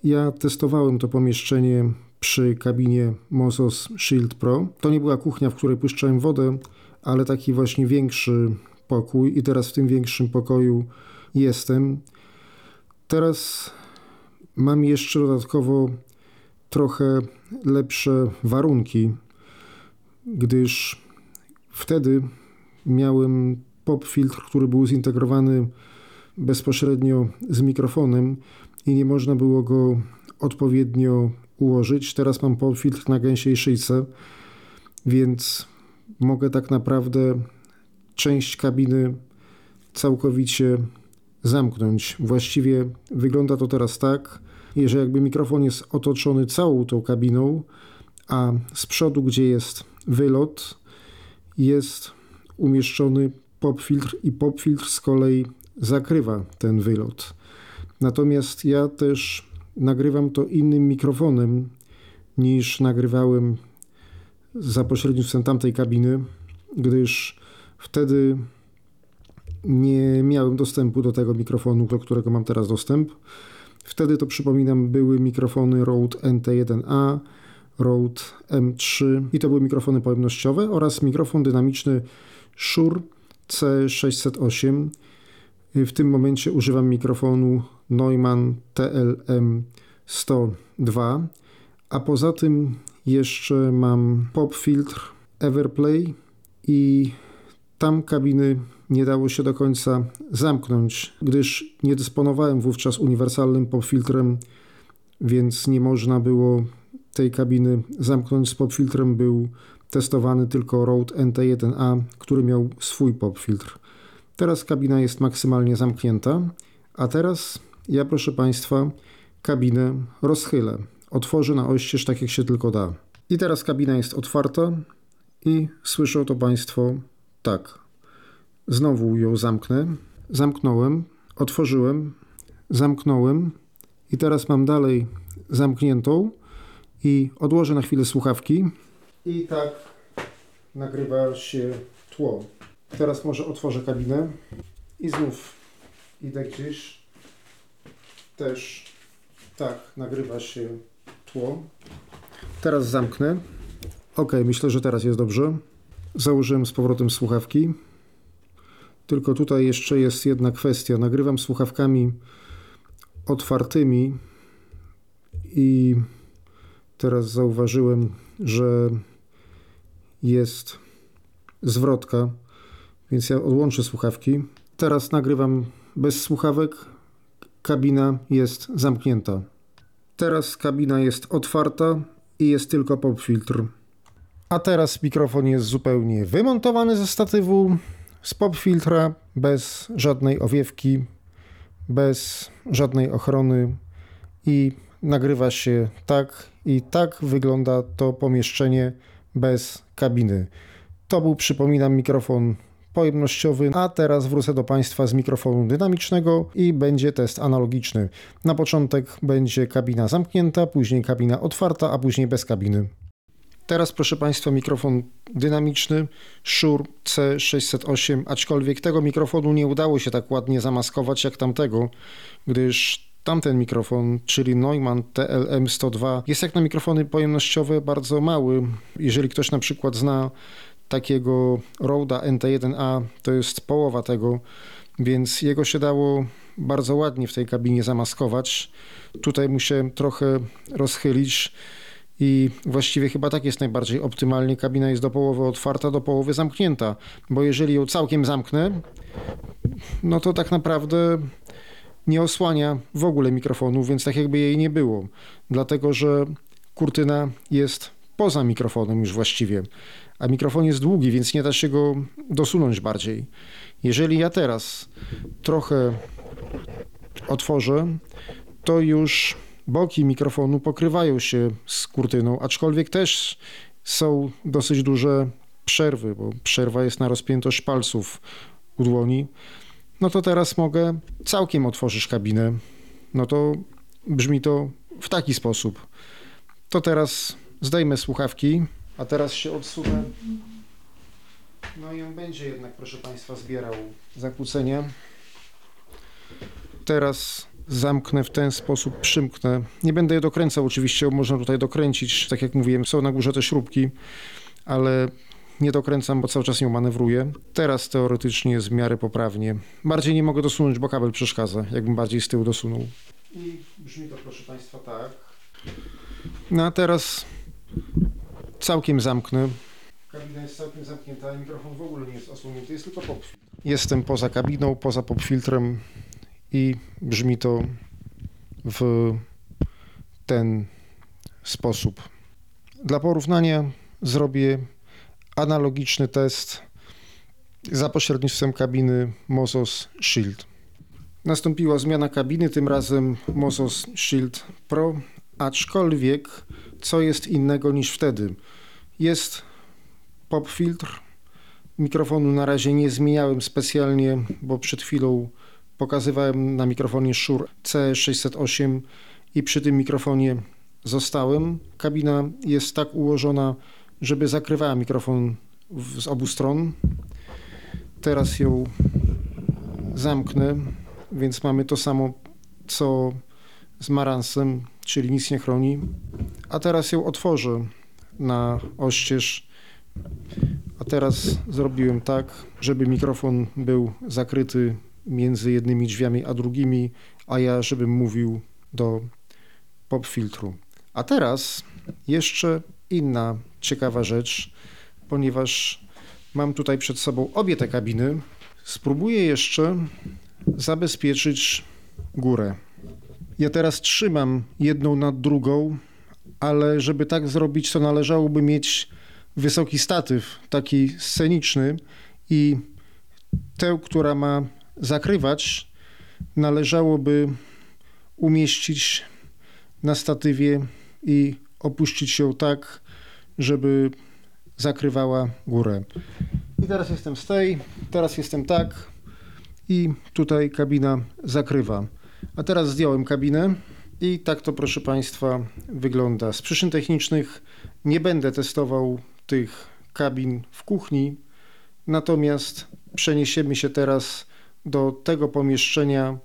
Ja 0.04 0.32
testowałem 0.32 1.00
to 1.00 1.08
pomieszczenie 1.08 1.94
przy 2.20 2.56
kabinie 2.56 3.14
Mozos 3.30 3.90
Shield 3.98 4.34
Pro. 4.34 4.68
To 4.82 4.90
nie 4.90 5.00
była 5.00 5.18
kuchnia, 5.18 5.50
w 5.50 5.56
której 5.56 5.78
puszczałem 5.78 6.20
wodę, 6.20 6.58
ale 7.04 7.26
taki 7.26 7.54
właśnie 7.54 7.88
większy 7.88 8.50
pokój 8.88 9.38
i 9.38 9.44
teraz 9.44 9.70
w 9.70 9.74
tym 9.74 9.88
większym 9.88 10.30
pokoju 10.30 10.86
jestem. 11.36 12.00
Teraz 13.08 13.70
mam 14.56 14.86
jeszcze 14.86 15.20
dodatkowo 15.20 15.90
trochę 16.70 17.20
lepsze 17.66 18.28
warunki, 18.44 19.12
gdyż 20.26 21.07
wtedy 21.78 22.22
miałem 22.86 23.62
pop 23.86 24.06
filtr, 24.06 24.42
który 24.46 24.68
był 24.68 24.88
zintegrowany 24.88 25.68
bezpośrednio 26.38 27.28
z 27.50 27.62
mikrofonem 27.62 28.38
i 28.86 28.94
nie 28.94 29.06
można 29.06 29.36
było 29.36 29.64
go 29.64 30.02
odpowiednio 30.40 31.32
ułożyć. 31.58 32.14
Teraz 32.14 32.42
mam 32.42 32.58
pop 32.58 32.78
filtr 32.78 33.10
na 33.10 33.20
gęsiej 33.20 33.58
szyjce, 33.58 34.06
więc 35.06 35.68
mogę 36.20 36.50
tak 36.50 36.72
naprawdę 36.72 37.40
część 38.16 38.58
kabiny 38.58 39.14
całkowicie 39.94 40.78
zamknąć. 41.44 42.16
Właściwie 42.20 42.90
wygląda 43.12 43.58
to 43.58 43.68
teraz 43.68 43.98
tak, 43.98 44.40
że 44.86 44.98
jakby 44.98 45.22
mikrofon 45.22 45.64
jest 45.64 45.84
otoczony 45.92 46.46
całą 46.46 46.86
tą 46.86 47.02
kabiną, 47.02 47.64
a 48.28 48.52
z 48.74 48.86
przodu, 48.86 49.24
gdzie 49.24 49.44
jest 49.44 49.84
wylot, 50.08 50.87
jest 51.58 52.12
umieszczony 52.58 53.32
popfiltr 53.60 54.18
i 54.24 54.32
popfiltr 54.32 54.86
z 54.86 55.02
kolei 55.02 55.46
zakrywa 55.78 56.46
ten 56.58 56.80
wylot. 56.80 57.34
Natomiast 58.02 58.66
ja 58.66 58.88
też 58.88 59.50
nagrywam 59.78 60.30
to 60.30 60.46
innym 60.46 60.88
mikrofonem 60.88 61.70
niż 62.38 62.80
nagrywałem 62.80 63.58
za 64.56 64.84
pośrednictwem 64.84 65.44
tamtej 65.44 65.74
kabiny, 65.74 66.20
gdyż 66.78 67.40
wtedy 67.78 68.38
nie 69.64 70.24
miałem 70.24 70.56
dostępu 70.56 71.02
do 71.02 71.12
tego 71.12 71.34
mikrofonu, 71.34 71.86
do 71.86 72.00
którego 72.00 72.30
mam 72.30 72.44
teraz 72.44 72.68
dostęp. 72.68 73.12
Wtedy 73.84 74.18
to 74.18 74.26
przypominam, 74.26 74.90
były 74.90 75.20
mikrofony 75.20 75.86
Rode 75.86 76.18
NT1A, 76.18 77.20
Rode 77.80 78.22
M3 78.50 79.22
i 79.34 79.40
to 79.40 79.48
były 79.48 79.62
mikrofony 79.62 80.02
pojemnościowe 80.02 80.72
oraz 80.72 81.02
mikrofon 81.02 81.44
dynamiczny 81.44 82.02
Shure 82.56 83.02
C608. 83.50 84.90
W 85.76 85.92
tym 85.92 86.10
momencie 86.10 86.52
używam 86.52 86.90
mikrofonu 86.90 87.62
Neumann 87.90 88.56
TLM 88.74 89.64
102, 90.06 91.28
a 91.90 92.00
poza 92.00 92.34
tym 92.34 92.76
jeszcze 93.06 93.72
mam 93.72 94.28
pop 94.34 94.56
filtr 94.56 95.12
Everplay 95.40 96.14
i 96.68 97.12
tam 97.78 98.04
kabiny 98.04 98.60
nie 98.90 99.06
dało 99.06 99.30
się 99.30 99.44
do 99.44 99.54
końca 99.54 100.06
zamknąć, 100.32 101.14
gdyż 101.22 101.76
nie 101.84 101.96
dysponowałem 101.96 102.62
wówczas 102.62 103.00
uniwersalnym 103.00 103.66
popfiltrem, 103.66 104.38
więc 105.22 105.68
nie 105.68 105.82
można 105.82 106.20
było 106.20 106.64
tej 107.18 107.32
kabiny 107.32 107.84
zamknąć 108.00 108.50
z 108.50 108.56
popfiltrem. 108.56 109.16
Był 109.16 109.48
testowany 109.90 110.48
tylko 110.48 110.86
Rode 110.86 111.16
NT1A, 111.16 112.02
który 112.18 112.44
miał 112.44 112.70
swój 112.80 113.14
popfiltr. 113.14 113.80
Teraz 114.36 114.66
kabina 114.66 115.00
jest 115.00 115.20
maksymalnie 115.20 115.76
zamknięta, 115.76 116.42
a 116.94 117.08
teraz 117.08 117.60
ja 117.90 118.06
proszę 118.06 118.32
Państwa 118.32 118.92
kabinę 119.42 119.94
rozchylę. 120.22 120.78
Otworzę 121.12 121.56
na 121.56 121.68
oścież 121.68 122.06
tak 122.06 122.22
jak 122.22 122.32
się 122.32 122.44
tylko 122.44 122.72
da. 122.72 122.94
I 123.30 123.38
teraz 123.38 123.64
kabina 123.64 123.98
jest 123.98 124.14
otwarta 124.14 124.72
i 125.46 125.68
słyszą 125.84 126.26
to 126.26 126.36
Państwo 126.36 126.94
tak. 127.42 127.80
Znowu 128.68 129.18
ją 129.18 129.38
zamknę. 129.38 129.88
Zamknąłem, 130.30 131.04
otworzyłem, 131.36 132.14
zamknąłem 132.70 133.52
i 134.12 134.18
teraz 134.18 134.50
mam 134.50 134.66
dalej 134.66 135.08
zamkniętą 135.50 136.32
i 137.04 137.30
odłożę 137.40 137.74
na 137.74 137.82
chwilę 137.82 138.06
słuchawki. 138.06 138.66
I 139.26 139.42
tak 139.42 139.70
nagrywa 140.76 141.36
się 141.36 141.74
tło. 142.10 142.46
Teraz 142.98 143.26
może 143.26 143.46
otworzę 143.46 143.80
kabinę 143.80 144.28
i 145.00 145.10
znów 145.10 145.54
idę 146.22 146.44
gdzieś. 146.46 146.98
Też 148.38 148.86
tak 149.58 149.78
nagrywa 149.98 150.40
się 150.40 150.70
tło. 151.26 151.64
Teraz 152.62 152.88
zamknę. 152.88 153.38
Ok, 154.16 154.34
myślę, 154.46 154.70
że 154.70 154.82
teraz 154.82 155.04
jest 155.04 155.18
dobrze. 155.18 155.58
Założyłem 156.16 156.66
z 156.66 156.72
powrotem 156.72 157.10
słuchawki. 157.10 157.74
Tylko 159.08 159.34
tutaj 159.34 159.66
jeszcze 159.66 160.00
jest 160.00 160.26
jedna 160.26 160.52
kwestia. 160.52 160.98
Nagrywam 160.98 161.38
słuchawkami 161.38 162.12
otwartymi 163.26 164.18
i 165.46 165.96
teraz 166.98 167.32
zauważyłem, 167.32 168.10
że 168.40 168.90
jest 170.24 170.80
zwrotka, 171.62 172.30
więc 173.12 173.30
ja 173.30 173.36
odłączę 173.36 173.84
słuchawki. 173.84 174.44
Teraz 174.78 175.12
nagrywam 175.12 175.66
bez 175.96 176.22
słuchawek. 176.22 176.76
Kabina 177.62 178.18
jest 178.30 178.68
zamknięta. 178.76 179.42
Teraz 180.18 180.58
kabina 180.58 181.00
jest 181.00 181.28
otwarta 181.30 182.02
i 182.40 182.50
jest 182.50 182.72
tylko 182.72 182.98
pop 182.98 183.22
filtr. 183.22 183.64
A 184.50 184.60
teraz 184.60 185.04
mikrofon 185.04 185.48
jest 185.48 185.66
zupełnie 185.66 186.26
wymontowany 186.26 186.98
ze 186.98 187.08
statywu 187.08 187.78
z 188.22 188.34
pop 188.34 188.56
filtra, 188.56 189.14
bez 189.36 189.88
żadnej 189.96 190.40
owiewki, 190.40 191.06
bez 191.90 192.52
żadnej 192.72 193.12
ochrony 193.12 193.76
i 194.46 194.72
nagrywa 195.04 195.52
się 195.52 195.88
tak 196.06 196.50
i 196.66 196.82
tak 196.82 197.18
wygląda 197.22 197.84
to 197.98 198.14
pomieszczenie 198.14 198.92
bez 199.36 199.84
kabiny. 199.96 200.48
To 201.08 201.22
był, 201.22 201.36
przypominam, 201.36 201.96
mikrofon 201.96 202.56
pojemnościowy, 202.94 203.72
a 203.74 203.90
teraz 203.90 204.28
wrócę 204.28 204.54
do 204.54 204.64
Państwa 204.64 205.08
z 205.08 205.14
mikrofonu 205.14 205.68
dynamicznego 205.68 206.50
i 206.56 206.74
będzie 206.74 207.12
test 207.12 207.40
analogiczny. 207.40 208.10
Na 208.46 208.56
początek 208.56 209.06
będzie 209.24 209.68
kabina 209.68 210.08
zamknięta, 210.08 210.68
później 210.68 211.02
kabina 211.02 211.42
otwarta, 211.42 211.92
a 211.92 212.00
później 212.00 212.28
bez 212.28 212.46
kabiny. 212.46 212.88
Teraz, 213.68 213.92
proszę 213.92 214.18
Państwa, 214.18 214.52
mikrofon 214.52 215.04
dynamiczny 215.36 216.08
Shure 216.44 216.84
C608, 217.06 218.24
aczkolwiek 218.26 218.82
tego 218.82 219.02
mikrofonu 219.02 219.54
nie 219.54 219.68
udało 219.68 220.00
się 220.00 220.12
tak 220.12 220.32
ładnie 220.32 220.62
zamaskować 220.62 221.24
jak 221.24 221.38
tamtego, 221.38 221.90
gdyż 222.48 223.07
tamten 223.28 223.60
mikrofon, 223.60 224.20
czyli 224.26 224.56
Neumann 224.56 225.04
TLM102, 225.14 226.22
jest 226.28 226.42
jak 226.42 226.56
na 226.56 226.62
mikrofony 226.62 227.06
pojemnościowe 227.06 227.82
bardzo 227.82 228.22
mały. 228.22 228.64
Jeżeli 229.00 229.30
ktoś 229.30 229.52
na 229.52 229.60
przykład 229.60 229.96
zna 229.96 230.32
takiego 230.88 231.60
Roda 231.80 232.20
NT1A, 232.20 233.02
to 233.22 233.32
jest 233.32 233.68
połowa 233.68 234.04
tego, 234.04 234.40
więc 235.00 235.42
jego 235.42 235.66
się 235.66 235.80
dało 235.80 236.26
bardzo 236.58 236.96
ładnie 236.96 237.28
w 237.28 237.34
tej 237.34 237.46
kabinie 237.46 237.84
zamaskować. 237.84 238.72
Tutaj 239.22 239.50
mu 239.50 239.60
się 239.60 239.92
trochę 239.96 240.40
rozchylić 240.72 241.52
i 242.20 242.50
właściwie 242.66 243.10
chyba 243.10 243.30
tak 243.30 243.46
jest 243.46 243.60
najbardziej 243.60 244.02
optymalnie. 244.02 244.58
Kabina 244.58 244.90
jest 244.90 245.02
do 245.02 245.10
połowy 245.10 245.44
otwarta, 245.44 245.92
do 245.92 246.02
połowy 246.02 246.34
zamknięta, 246.34 246.96
bo 247.30 247.44
jeżeli 247.44 247.74
ją 247.74 247.86
całkiem 247.86 248.26
zamknę, 248.26 248.82
no 250.04 250.20
to 250.20 250.34
tak 250.34 250.52
naprawdę 250.52 251.18
nie 252.08 252.22
osłania 252.22 252.78
w 252.94 253.04
ogóle 253.04 253.32
mikrofonu, 253.32 253.84
więc 253.84 254.04
tak 254.04 254.16
jakby 254.16 254.38
jej 254.38 254.58
nie 254.58 254.70
było, 254.70 255.08
dlatego 255.50 255.94
że 255.94 256.26
kurtyna 256.76 257.30
jest 257.52 257.92
poza 258.18 258.44
mikrofonem 258.44 259.00
już 259.00 259.14
właściwie. 259.14 259.64
a 260.20 260.28
mikrofon 260.28 260.66
jest 260.66 260.80
długi, 260.80 261.12
więc 261.12 261.34
nie 261.34 261.44
da 261.44 261.54
się 261.54 261.70
go 261.70 261.96
dosunąć 262.30 262.80
bardziej. 262.80 263.26
Jeżeli 263.84 264.18
ja 264.18 264.30
teraz 264.30 264.90
trochę 265.42 265.94
otworzę, 267.28 267.88
to 268.64 268.80
już 268.80 269.36
boki 269.68 270.06
mikrofonu 270.06 270.60
pokrywają 270.60 271.20
się 271.20 271.50
z 271.66 271.88
kurtyną, 271.88 272.40
aczkolwiek 272.40 272.90
też 272.90 273.38
są 273.84 274.32
dosyć 274.46 274.84
duże 274.84 275.30
przerwy, 275.66 276.16
bo 276.16 276.30
przerwa 276.44 276.84
jest 276.84 277.00
na 277.00 277.08
rozpiętość 277.08 277.62
palców 277.62 278.22
u 278.78 278.84
dłoni. 278.84 279.28
No 280.02 280.10
to 280.10 280.22
teraz 280.22 280.58
mogę 280.58 281.00
całkiem 281.26 281.66
otworzyć 281.66 282.08
kabinę. 282.08 282.54
No 283.14 283.26
to 283.26 283.54
brzmi 284.08 284.42
to 284.42 284.70
w 285.02 285.10
taki 285.10 285.34
sposób. 285.34 285.88
To 286.70 286.82
teraz 286.82 287.36
zdejmę 287.62 287.98
słuchawki, 287.98 288.66
a 288.98 289.06
teraz 289.06 289.34
się 289.34 289.52
odsunę. 289.52 290.04
No 291.78 291.94
i 291.94 292.02
on 292.02 292.16
będzie 292.16 292.46
jednak, 292.46 292.74
proszę 292.74 292.98
Państwa, 292.98 293.36
zbierał 293.36 293.74
zakłócenie. 294.16 294.84
Teraz 296.86 297.48
zamknę 297.68 298.24
w 298.24 298.30
ten 298.30 298.52
sposób, 298.52 299.00
przymknę. 299.00 299.62
Nie 299.84 299.94
będę 299.94 300.16
je 300.16 300.22
dokręcał 300.22 300.66
oczywiście, 300.66 301.10
można 301.10 301.38
tutaj 301.38 301.58
dokręcić, 301.60 302.28
tak 302.28 302.42
jak 302.42 302.56
mówiłem, 302.56 302.86
są 302.86 303.02
na 303.02 303.12
górze 303.12 303.34
te 303.34 303.42
śrubki, 303.42 303.90
ale 304.66 305.08
nie 305.62 305.72
dokręcam, 305.72 306.22
bo 306.22 306.28
cały 306.28 306.46
czas 306.46 306.62
ją 306.62 306.70
manewruję. 306.70 307.32
Teraz 307.54 307.90
teoretycznie 307.90 308.52
jest 308.52 308.70
w 308.70 308.72
miarę 308.72 308.98
poprawnie. 308.98 309.56
Bardziej 309.84 310.16
nie 310.16 310.24
mogę 310.24 310.42
dosunąć, 310.42 310.80
bo 310.80 310.90
kabel 310.90 311.12
przeszkadza, 311.12 311.66
jakbym 311.72 311.96
bardziej 311.96 312.22
z 312.22 312.28
tyłu 312.28 312.44
dosunął. 312.44 312.88
I 313.32 313.58
brzmi 313.78 314.08
to, 314.08 314.16
proszę 314.16 314.44
Państwa, 314.44 314.78
tak. 314.78 315.12
No 316.52 316.66
a 316.66 316.72
teraz 316.72 317.26
całkiem 318.60 319.02
zamknę. 319.02 319.50
Kabina 320.12 320.42
jest 320.42 320.58
całkiem 320.58 320.86
zamknięta, 320.86 321.34
mikrofon 321.34 321.78
w 321.78 321.82
ogóle 321.82 322.08
nie 322.08 322.14
jest 322.14 322.30
osłonięty, 322.30 322.74
jest 322.74 322.86
tylko 322.86 323.02
popfiltr. 323.02 323.38
Jestem 323.66 324.04
poza 324.04 324.30
kabiną, 324.30 324.76
poza 324.76 325.04
popfiltrem 325.04 325.80
i 326.52 326.76
brzmi 327.02 327.38
to 327.38 327.64
w 328.66 329.12
ten 330.26 330.66
sposób. 331.44 332.02
Dla 332.84 333.00
porównania 333.00 333.72
zrobię 334.02 334.60
analogiczny 335.38 336.08
test 336.08 336.62
za 337.72 337.90
pośrednictwem 337.90 338.54
kabiny 338.54 339.14
Mozos 339.28 339.88
Shield. 340.02 340.46
Nastąpiła 341.26 341.80
zmiana 341.80 342.10
kabiny, 342.10 342.50
tym 342.50 342.68
razem 342.68 343.16
Mozos 343.36 343.86
Shield 343.96 344.46
Pro, 344.68 345.02
aczkolwiek 345.38 346.30
co 346.82 347.02
jest 347.02 347.28
innego 347.28 347.72
niż 347.72 347.92
wtedy? 347.92 348.36
Jest 349.00 349.42
pop 350.30 350.50
filtr. 350.50 351.02
Mikrofonu 351.80 352.32
na 352.32 352.46
razie 352.46 352.74
nie 352.74 352.90
zmieniałem 352.90 353.42
specjalnie, 353.42 354.18
bo 354.42 354.60
przed 354.60 354.82
chwilą 354.82 355.30
pokazywałem 355.78 356.56
na 356.56 356.66
mikrofonie 356.66 357.14
Shure 357.14 357.46
C608 357.64 358.82
i 359.36 359.44
przy 359.44 359.62
tym 359.62 359.78
mikrofonie 359.78 360.36
zostałem. 360.84 361.60
Kabina 361.78 362.24
jest 362.46 362.76
tak 362.76 362.96
ułożona, 362.96 363.56
żeby 364.02 364.28
zakrywała 364.28 364.76
mikrofon 364.76 365.36
z 365.98 366.08
obu 366.08 366.28
stron. 366.28 366.72
Teraz 368.02 368.40
ją 368.40 368.64
zamknę, 369.96 370.56
więc 371.12 371.44
mamy 371.44 371.66
to 371.66 371.78
samo 371.78 372.14
co 372.68 373.14
z 373.80 373.90
Maransem, 373.90 374.62
czyli 374.86 375.12
nic 375.12 375.32
nie 375.32 375.40
chroni. 375.40 375.80
A 376.50 376.60
teraz 376.60 376.92
ją 376.92 377.06
otworzę 377.06 377.66
na 378.20 378.60
oścież. 378.78 379.48
A 380.80 380.84
teraz 380.84 381.38
zrobiłem 381.50 382.02
tak, 382.02 382.46
żeby 382.62 382.88
mikrofon 382.88 383.48
był 383.58 383.92
zakryty 384.08 384.76
między 385.06 385.52
jednymi 385.52 385.88
drzwiami 385.88 386.26
a 386.26 386.34
drugimi, 386.34 386.92
a 387.28 387.40
ja 387.40 387.62
żebym 387.62 387.90
mówił 387.90 388.42
do 388.74 389.02
pop 389.90 390.08
filtru. 390.08 390.54
A 390.94 391.04
teraz 391.04 391.64
jeszcze 392.08 392.62
inna 392.90 393.38
ciekawa 393.68 394.04
rzecz, 394.04 394.52
ponieważ 395.10 395.82
mam 396.34 396.54
tutaj 396.54 396.78
przed 396.78 397.00
sobą 397.00 397.34
obie 397.34 397.56
te 397.56 397.68
kabiny. 397.68 398.22
Spróbuję 398.64 399.26
jeszcze 399.26 399.76
zabezpieczyć 400.58 401.64
górę. 402.16 402.56
Ja 403.40 403.50
teraz 403.50 403.82
trzymam 403.82 404.44
jedną 404.60 404.96
nad 404.96 405.22
drugą, 405.22 405.78
ale 406.40 406.82
żeby 406.82 407.06
tak 407.06 407.28
zrobić, 407.28 407.72
to 407.72 407.80
należałoby 407.80 408.42
mieć 408.42 408.90
wysoki 409.38 409.80
statyw, 409.80 410.40
taki 410.50 410.90
sceniczny 411.00 411.78
i 412.30 412.58
tę, 413.58 413.80
która 413.84 414.16
ma 414.16 414.44
zakrywać, 414.78 415.68
należałoby 416.36 417.28
umieścić 418.18 419.04
na 419.84 419.96
statywie 419.96 420.66
i 421.04 421.36
opuścić 421.60 422.20
ją 422.20 422.34
tak, 422.34 422.82
żeby 423.38 423.92
zakrywała 424.58 425.30
górę. 425.48 425.84
I 426.64 426.68
teraz 426.68 426.90
jestem 426.90 427.16
z 427.16 427.26
tej, 427.26 427.58
teraz 427.92 428.18
jestem 428.18 428.46
tak 428.46 428.88
i 429.70 429.90
tutaj 430.14 430.50
kabina 430.50 431.00
zakrywa. 431.24 431.88
A 432.36 432.44
teraz 432.44 432.70
zdjąłem 432.70 433.06
kabinę 433.06 433.54
i 434.02 434.20
tak 434.20 434.42
to 434.42 434.54
proszę 434.54 434.82
Państwa 434.82 435.40
wygląda. 435.70 436.34
Z 436.34 436.42
przyczyn 436.42 436.70
technicznych 436.70 437.44
nie 437.86 438.00
będę 438.00 438.32
testował 438.32 439.00
tych 439.28 439.68
kabin 439.94 440.42
w 440.52 440.64
kuchni, 440.64 441.16
natomiast 441.88 442.68
przeniesiemy 442.96 443.56
się 443.56 443.70
teraz 443.70 444.28
do 444.66 444.92
tego 445.04 445.28
pomieszczenia, 445.28 446.18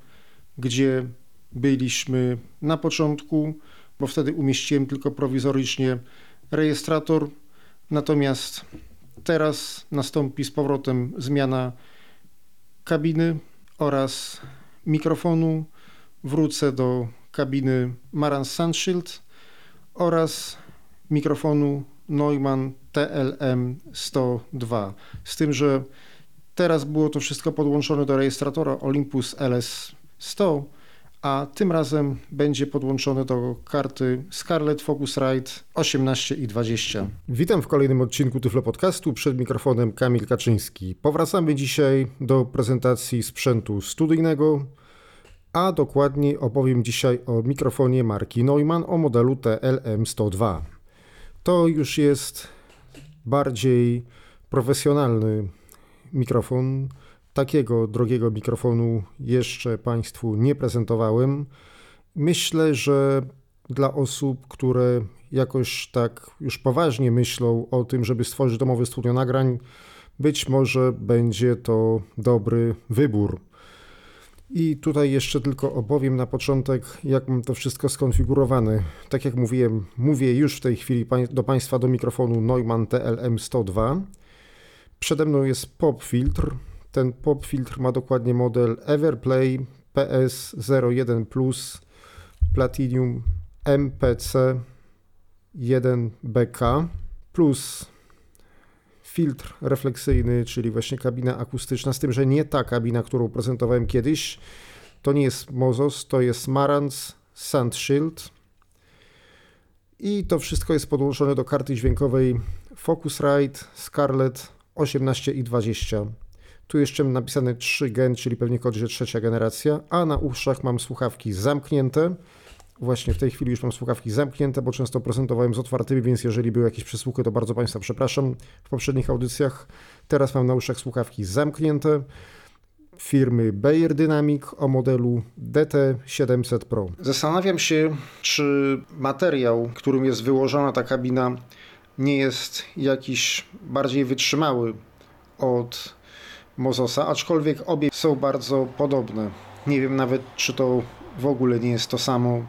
gdzie 0.59 1.07
byliśmy 1.53 2.39
na 2.63 2.77
początku, 2.77 3.55
bo 4.01 4.07
wtedy 4.07 4.33
umieściłem 4.33 4.87
tylko 4.87 5.11
prowizorycznie 5.11 5.99
rejestrator, 6.53 7.29
natomiast 7.91 8.65
teraz 9.25 9.87
nastąpi 9.91 10.45
z 10.45 10.51
powrotem 10.51 11.13
zmiana 11.19 11.73
kabiny 12.85 13.39
oraz 13.79 14.41
mikrofonu. 14.87 15.65
Wrócę 16.25 16.73
do 16.73 17.09
kabiny 17.33 17.95
Marantz 18.13 18.51
Sunshield 18.51 19.23
oraz 19.95 20.59
mikrofonu 21.11 21.83
Neumann 22.09 22.73
TLM 22.93 23.77
102. 23.93 24.95
Z 25.25 25.37
tym, 25.37 25.53
że 25.53 25.83
teraz 26.55 26.85
było 26.85 27.09
to 27.09 27.21
wszystko 27.21 27.53
podłączone 27.53 28.07
do 28.07 28.17
rejestratora 28.17 28.79
Olympus 28.81 29.37
LS 29.39 29.93
100, 30.19 30.65
a 31.23 31.47
tym 31.55 31.73
razem 31.73 32.17
będzie 32.31 32.67
podłączone 32.67 33.25
do 33.25 33.57
karty 33.65 34.25
Scarlett 34.31 34.83
Focusrite 34.83 35.51
18 35.75 36.35
i 36.35 36.47
20. 36.47 37.07
Witam 37.29 37.63
w 37.63 37.67
kolejnym 37.67 38.01
odcinku 38.01 38.41
Tyflo 38.41 38.63
Podcastu 38.63 39.13
przed 39.13 39.39
mikrofonem 39.39 39.93
Kamil 39.93 40.27
Kaczyński. 40.27 40.95
Powracamy 40.95 41.55
dzisiaj 41.55 42.07
do 42.21 42.45
prezentacji 42.45 43.23
sprzętu 43.23 43.81
studyjnego, 43.81 44.65
a 45.53 45.73
dokładniej 45.73 46.39
opowiem 46.39 46.85
dzisiaj 46.85 47.19
o 47.27 47.43
mikrofonie 47.43 48.05
marki 48.05 48.45
Neumann 48.45 48.85
o 48.87 48.99
modelu 48.99 49.35
TLM102. 49.35 50.61
To 51.43 51.67
już 51.67 51.99
jest 51.99 52.49
bardziej 53.27 54.05
profesjonalny 54.51 55.49
mikrofon. 56.13 56.89
Takiego 57.35 57.87
drogiego 57.87 58.31
mikrofonu 58.31 59.03
jeszcze 59.21 59.79
Państwu 59.79 60.37
nie 60.37 60.55
prezentowałem. 60.55 61.47
Myślę, 62.17 62.75
że 62.75 63.23
dla 63.71 63.95
osób, 63.95 64.49
które 64.49 65.01
jakoś 65.33 65.91
tak 65.93 66.31
już 66.41 66.59
poważnie 66.59 67.11
myślą 67.11 67.67
o 67.71 67.85
tym, 67.85 68.05
żeby 68.05 68.25
stworzyć 68.25 68.59
domowe 68.59 68.87
studio 68.87 69.13
nagrań, 69.13 69.59
być 70.19 70.49
może 70.49 70.93
będzie 70.93 71.57
to 71.57 72.01
dobry 72.19 72.75
wybór. 72.91 73.41
I 74.51 74.77
tutaj 74.77 75.11
jeszcze 75.11 75.41
tylko 75.41 75.75
opowiem 75.75 76.17
na 76.17 76.27
początek, 76.27 76.85
jak 77.05 77.29
mam 77.29 77.43
to 77.43 77.55
wszystko 77.55 77.89
skonfigurowane. 77.89 78.83
Tak 79.09 79.25
jak 79.25 79.35
mówiłem, 79.35 79.87
mówię 79.97 80.35
już 80.35 80.57
w 80.57 80.61
tej 80.61 80.77
chwili 80.77 81.07
do 81.31 81.43
Państwa 81.43 81.79
do 81.79 81.89
mikrofonu 81.89 82.41
Neumann 82.41 82.87
TLM102. 82.87 84.01
Przede 84.99 85.25
mną 85.25 85.43
jest 85.43 85.79
pop 85.79 86.03
filtr. 86.03 86.55
Ten 86.93 87.13
pop 87.13 87.47
filtr 87.47 87.81
ma 87.81 87.93
dokładnie 87.93 88.35
model 88.35 88.77
Everplay 88.87 89.67
PS01 89.95 91.25
Plus 91.27 91.81
Platinum 92.55 93.23
MPC 93.65 94.61
1BK 95.57 96.87
plus 97.33 97.87
filtr 99.03 99.55
refleksyjny, 99.63 100.45
czyli 100.45 100.71
właśnie 100.71 100.99
kabina 100.99 101.39
akustyczna, 101.39 101.93
z 101.93 101.99
tym, 101.99 102.13
że 102.13 102.27
nie 102.27 102.45
ta 102.45 102.65
kabina, 102.65 103.03
którą 103.03 103.29
prezentowałem 103.29 103.87
kiedyś. 103.87 104.39
To 105.03 105.13
nie 105.13 105.23
jest 105.23 105.51
Mozos, 105.51 106.07
to 106.07 106.21
jest 106.21 106.49
Marantz 106.49 107.15
Sandshield. 107.35 108.31
I 109.99 110.25
to 110.25 110.39
wszystko 110.39 110.73
jest 110.73 110.87
podłączone 110.87 111.35
do 111.35 111.45
karty 111.45 111.75
dźwiękowej 111.75 112.41
Focusrite 112.77 113.61
Scarlett 113.75 114.53
18 114.75 115.33
i 115.33 115.45
20. 115.45 116.07
Tu 116.73 116.79
jeszcze 116.79 117.05
mam 117.05 117.13
napisane 117.13 117.55
3 117.55 117.91
gen, 117.91 118.15
czyli 118.15 118.37
pewnie 118.37 118.59
kod, 118.59 118.75
że 118.75 118.87
trzecia 118.87 119.21
generacja, 119.21 119.81
a 119.91 120.07
na 120.07 120.17
uszach 120.17 120.65
mam 120.65 120.81
słuchawki 120.81 121.33
zamknięte. 121.33 122.15
Właśnie 122.81 123.15
w 123.15 123.19
tej 123.19 123.31
chwili 123.31 123.51
już 123.51 123.63
mam 123.63 123.73
słuchawki 123.73 124.11
zamknięte, 124.11 124.63
bo 124.63 124.73
często 124.73 125.01
prezentowałem 125.01 125.55
z 125.55 125.59
otwartymi, 125.59 126.03
więc 126.03 126.25
jeżeli 126.25 126.53
były 126.53 126.65
jakieś 126.65 126.85
przesłuchy, 126.85 127.23
to 127.23 127.31
bardzo 127.31 127.55
Państwa 127.55 127.81
przepraszam 127.81 128.35
w 128.65 128.69
poprzednich 128.69 129.11
audycjach. 129.11 129.69
Teraz 130.09 130.35
mam 130.35 130.47
na 130.47 130.55
uszach 130.55 130.77
słuchawki 130.77 131.25
zamknięte 131.25 132.03
firmy 132.99 133.53
Bayer 133.53 133.95
Dynamic 133.95 134.43
o 134.59 134.69
modelu 134.69 135.23
DT700 135.53 136.59
Pro. 136.59 136.87
Zastanawiam 137.01 137.59
się, 137.59 137.97
czy 138.23 138.43
materiał, 138.99 139.71
którym 139.75 140.05
jest 140.05 140.23
wyłożona 140.23 140.73
ta 140.73 140.83
kabina, 140.83 141.37
nie 141.99 142.17
jest 142.17 142.63
jakiś 142.77 143.47
bardziej 143.63 144.05
wytrzymały 144.05 144.75
od 145.39 146.02
Mozosa, 146.57 147.07
aczkolwiek 147.07 147.59
obie 147.67 147.89
są 147.93 148.17
bardzo 148.17 148.67
podobne. 148.77 149.31
Nie 149.67 149.81
wiem 149.81 149.97
nawet, 149.97 150.23
czy 150.37 150.53
to 150.53 150.83
w 151.19 151.27
ogóle 151.27 151.61
nie 151.61 151.71
jest 151.71 151.89
to 151.89 151.99
samo. 151.99 152.43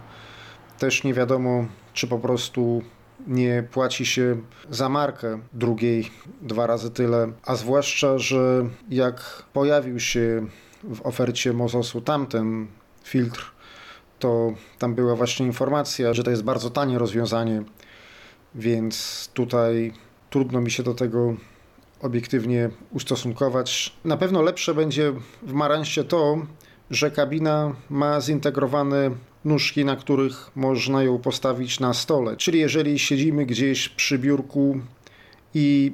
Też 0.80 1.04
nie 1.04 1.14
wiadomo, 1.14 1.66
czy 1.94 2.08
po 2.08 2.20
prostu 2.20 2.82
nie 3.28 3.64
płaci 3.72 4.06
się 4.06 4.38
za 4.70 4.90
markę 4.90 5.40
drugiej 5.54 6.12
dwa 6.42 6.68
razy 6.68 6.92
tyle, 6.92 7.32
a 7.46 7.56
zwłaszcza, 7.56 8.18
że 8.18 8.70
jak 8.90 9.44
pojawił 9.54 10.00
się 10.00 10.48
w 10.84 11.02
ofercie 11.06 11.54
Mozosu 11.54 12.02
tamten 12.02 12.68
filtr, 13.04 13.52
to 14.20 14.54
tam 14.80 14.96
była 14.96 15.16
właśnie 15.16 15.46
informacja, 15.46 16.14
że 16.14 16.24
to 16.24 16.32
jest 16.32 16.44
bardzo 16.44 16.70
tanie 16.70 16.98
rozwiązanie, 16.98 17.64
więc 18.56 19.30
tutaj 19.34 19.94
trudno 20.30 20.62
mi 20.62 20.72
się 20.72 20.84
do 20.84 20.94
tego 20.94 21.36
obiektywnie 22.04 22.70
ustosunkować. 22.92 23.94
Na 24.06 24.18
pewno 24.18 24.42
lepsze 24.42 24.74
będzie 24.74 25.14
w 25.44 25.54
Maranście 25.54 26.04
to, 26.04 26.38
że 26.90 27.12
kabina 27.12 27.76
ma 27.90 28.22
zintegrowane 28.22 29.12
nóżki, 29.46 29.86
na 29.86 29.96
których 29.96 30.52
można 30.56 31.04
ją 31.04 31.20
postawić 31.20 31.80
na 31.80 31.94
stole. 31.94 32.38
Czyli 32.38 32.60
jeżeli 32.60 33.00
siedzimy 33.00 33.46
gdzieś 33.46 33.90
przy 33.90 34.20
biurku 34.20 34.80
i 35.54 35.94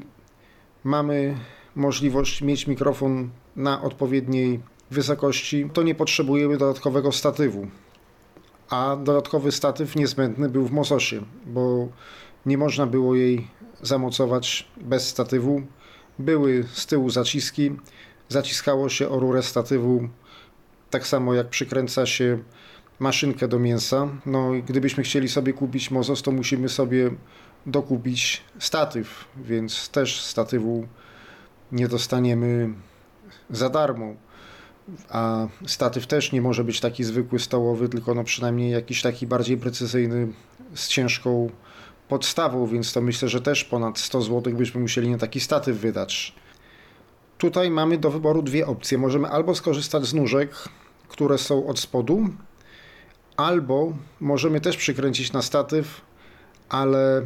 mamy 0.83 1.37
możliwość 1.75 2.41
mieć 2.41 2.67
mikrofon 2.67 3.29
na 3.55 3.81
odpowiedniej 3.81 4.59
wysokości, 4.91 5.69
to 5.73 5.83
nie 5.83 5.95
potrzebujemy 5.95 6.57
dodatkowego 6.57 7.11
statywu. 7.11 7.67
A 8.69 8.97
dodatkowy 9.03 9.51
statyw 9.51 9.95
niezbędny 9.95 10.49
był 10.49 10.65
w 10.65 10.71
Mososie, 10.71 11.21
bo 11.45 11.87
nie 12.45 12.57
można 12.57 12.85
było 12.85 13.15
jej 13.15 13.47
zamocować 13.81 14.67
bez 14.81 15.07
statywu. 15.07 15.61
Były 16.19 16.63
z 16.73 16.85
tyłu 16.85 17.09
zaciski, 17.09 17.71
zaciskało 18.29 18.89
się 18.89 19.09
o 19.09 19.19
rurę 19.19 19.43
statywu, 19.43 20.09
tak 20.89 21.07
samo 21.07 21.33
jak 21.33 21.49
przykręca 21.49 22.05
się 22.05 22.39
maszynkę 22.99 23.47
do 23.47 23.59
mięsa. 23.59 24.07
No 24.25 24.51
gdybyśmy 24.67 25.03
chcieli 25.03 25.29
sobie 25.29 25.53
kupić 25.53 25.91
mozos, 25.91 26.21
to 26.21 26.31
musimy 26.31 26.69
sobie 26.69 27.11
dokupić 27.65 28.43
statyw, 28.59 29.25
więc 29.37 29.89
też 29.89 30.21
statywu 30.21 30.87
nie 31.71 31.87
dostaniemy 31.87 32.73
za 33.49 33.69
darmo. 33.69 34.13
A 35.09 35.47
statyw 35.65 36.07
też 36.07 36.31
nie 36.31 36.41
może 36.41 36.63
być 36.63 36.79
taki 36.79 37.03
zwykły 37.03 37.39
stołowy, 37.39 37.89
tylko 37.89 38.13
no 38.13 38.23
przynajmniej 38.23 38.71
jakiś 38.71 39.01
taki 39.01 39.27
bardziej 39.27 39.57
precyzyjny 39.57 40.27
z 40.75 40.87
ciężką 40.87 41.49
podstawą, 42.09 42.67
więc 42.67 42.93
to 42.93 43.01
myślę, 43.01 43.29
że 43.29 43.41
też 43.41 43.63
ponad 43.63 43.99
100 43.99 44.21
zł 44.21 44.53
byśmy 44.53 44.81
musieli 44.81 45.09
na 45.09 45.17
taki 45.17 45.39
statyw 45.39 45.77
wydać. 45.77 46.35
Tutaj 47.37 47.71
mamy 47.71 47.97
do 47.97 48.11
wyboru 48.11 48.41
dwie 48.41 48.67
opcje. 48.67 48.97
Możemy 48.97 49.27
albo 49.27 49.55
skorzystać 49.55 50.05
z 50.05 50.13
nóżek, 50.13 50.69
które 51.07 51.37
są 51.37 51.67
od 51.67 51.79
spodu, 51.79 52.29
albo 53.37 53.93
możemy 54.19 54.61
też 54.61 54.77
przykręcić 54.77 55.33
na 55.33 55.41
statyw, 55.41 56.01
ale 56.69 57.21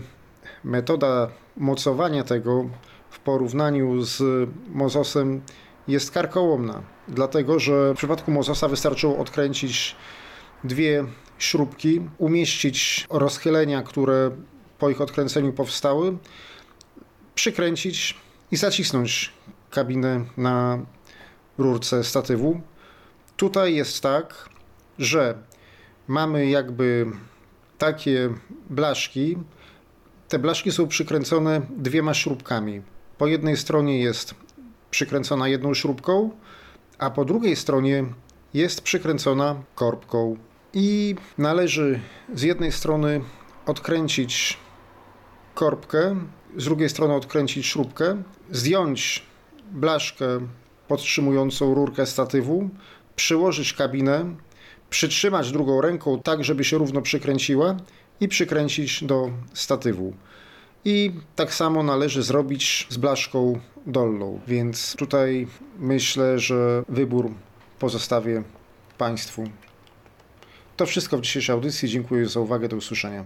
metoda 0.64 1.28
mocowania 1.58 2.24
tego 2.24 2.70
w 3.10 3.20
porównaniu 3.20 4.02
z 4.02 4.50
mozosem 4.70 5.42
jest 5.88 6.12
karkołomna, 6.12 6.82
dlatego 7.08 7.60
że 7.60 7.94
w 7.94 7.98
przypadku 7.98 8.32
mozosa 8.32 8.68
wystarczyło 8.68 9.18
odkręcić 9.18 9.96
dwie 10.64 11.06
śrubki, 11.38 12.02
umieścić 12.18 13.08
rozchylenia, 13.10 13.84
które 13.84 14.32
po 14.84 14.90
ich 14.90 15.02
odkręceniu 15.02 15.54
powstały, 15.54 16.18
przykręcić 17.36 18.18
i 18.52 18.58
zacisnąć 18.58 19.34
kabinę 19.70 20.26
na 20.38 20.80
rurce 21.58 22.04
statywu. 22.04 22.62
Tutaj 23.38 23.76
jest 23.76 24.04
tak, 24.04 24.50
że 25.00 25.38
mamy 26.08 26.48
jakby 26.48 27.06
takie 27.78 28.30
blaszki. 28.70 29.38
Te 30.28 30.40
blaszki 30.40 30.72
są 30.72 30.88
przykręcone 30.88 31.62
dwiema 31.78 32.14
śrubkami. 32.14 32.82
Po 33.18 33.28
jednej 33.28 33.58
stronie 33.58 34.00
jest 34.00 34.36
przykręcona 34.92 35.48
jedną 35.48 35.74
śrubką, 35.74 36.30
a 36.98 37.10
po 37.10 37.26
drugiej 37.26 37.56
stronie 37.56 38.06
jest 38.54 38.82
przykręcona 38.82 39.56
korbką. 39.76 40.38
I 40.74 41.16
należy 41.38 42.00
z 42.34 42.42
jednej 42.42 42.72
strony 42.72 43.22
odkręcić 43.66 44.64
korbkę, 45.54 46.16
z 46.58 46.66
drugiej 46.66 46.90
strony 46.90 47.14
odkręcić 47.14 47.66
śrubkę, 47.66 48.24
zdjąć 48.52 49.24
blaszkę 49.72 50.26
podtrzymującą 50.88 51.74
rurkę 51.74 52.06
statywu, 52.06 52.70
przyłożyć 53.16 53.74
kabinę, 53.74 54.36
przytrzymać 54.90 55.52
drugą 55.52 55.82
ręką 55.82 56.20
tak, 56.20 56.44
żeby 56.44 56.64
się 56.64 56.78
równo 56.78 57.02
przykręciła 57.02 57.78
i 58.20 58.28
przykręcić 58.28 59.04
do 59.04 59.30
statywu. 59.54 60.14
I 60.86 61.12
tak 61.36 61.54
samo 61.54 61.84
należy 61.84 62.24
zrobić 62.24 62.88
z 62.90 62.98
blaszką 62.98 63.60
dolną, 63.86 64.40
więc 64.48 64.96
tutaj 64.96 65.48
myślę, 65.80 66.40
że 66.40 66.84
wybór 66.90 67.32
pozostawię 67.80 68.44
Państwu. 68.98 69.44
To 70.78 70.86
wszystko 70.86 71.18
w 71.18 71.22
dzisiejszej 71.22 71.54
audycji. 71.54 71.90
Dziękuję 71.90 72.26
za 72.26 72.40
uwagę. 72.40 72.68
Do 72.68 72.76
usłyszenia. 72.78 73.26